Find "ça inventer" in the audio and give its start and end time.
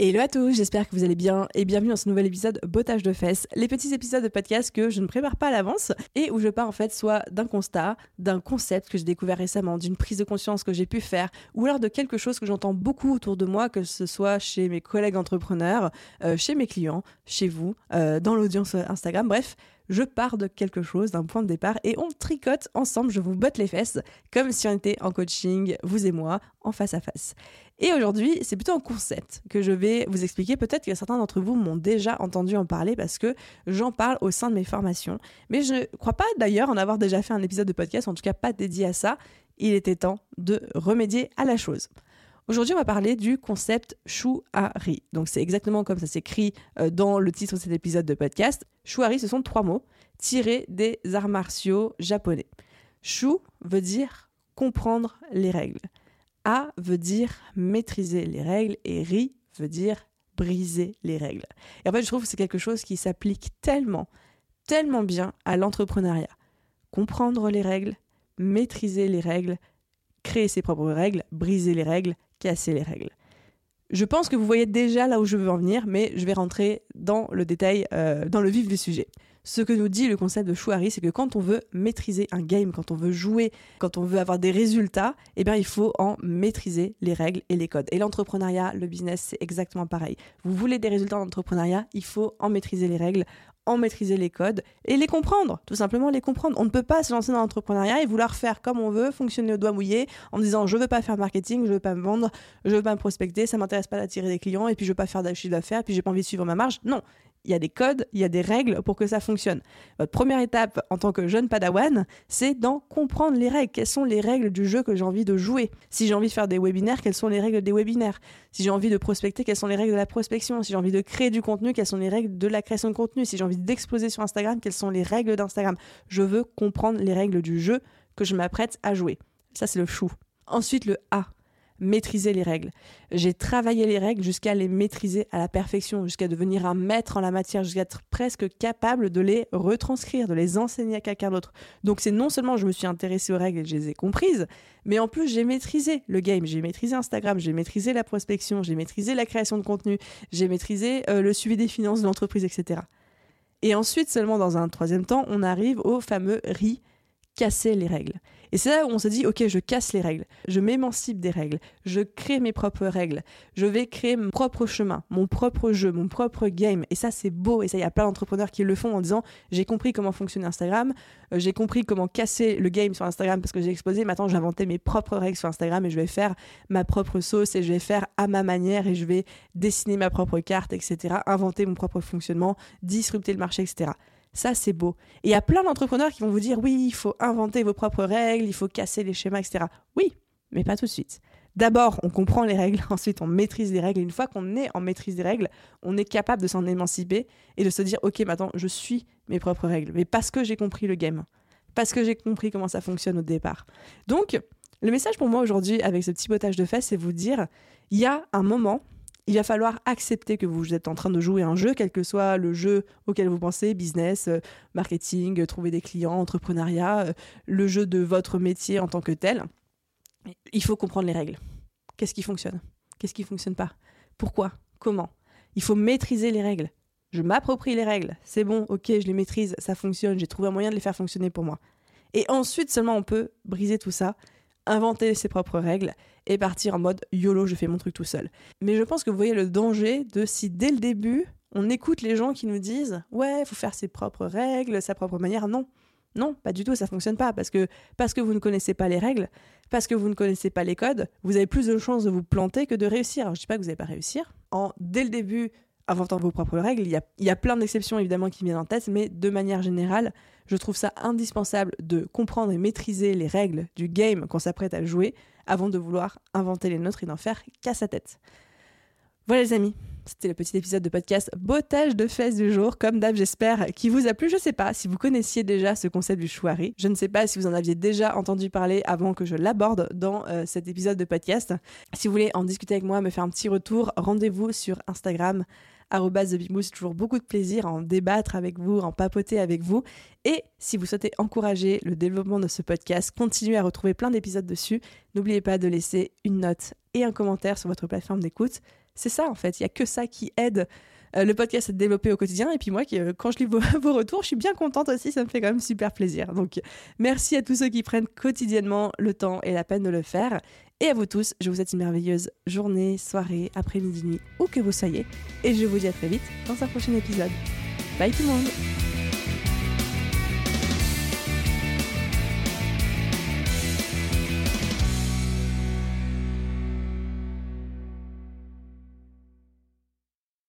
233.90-235.14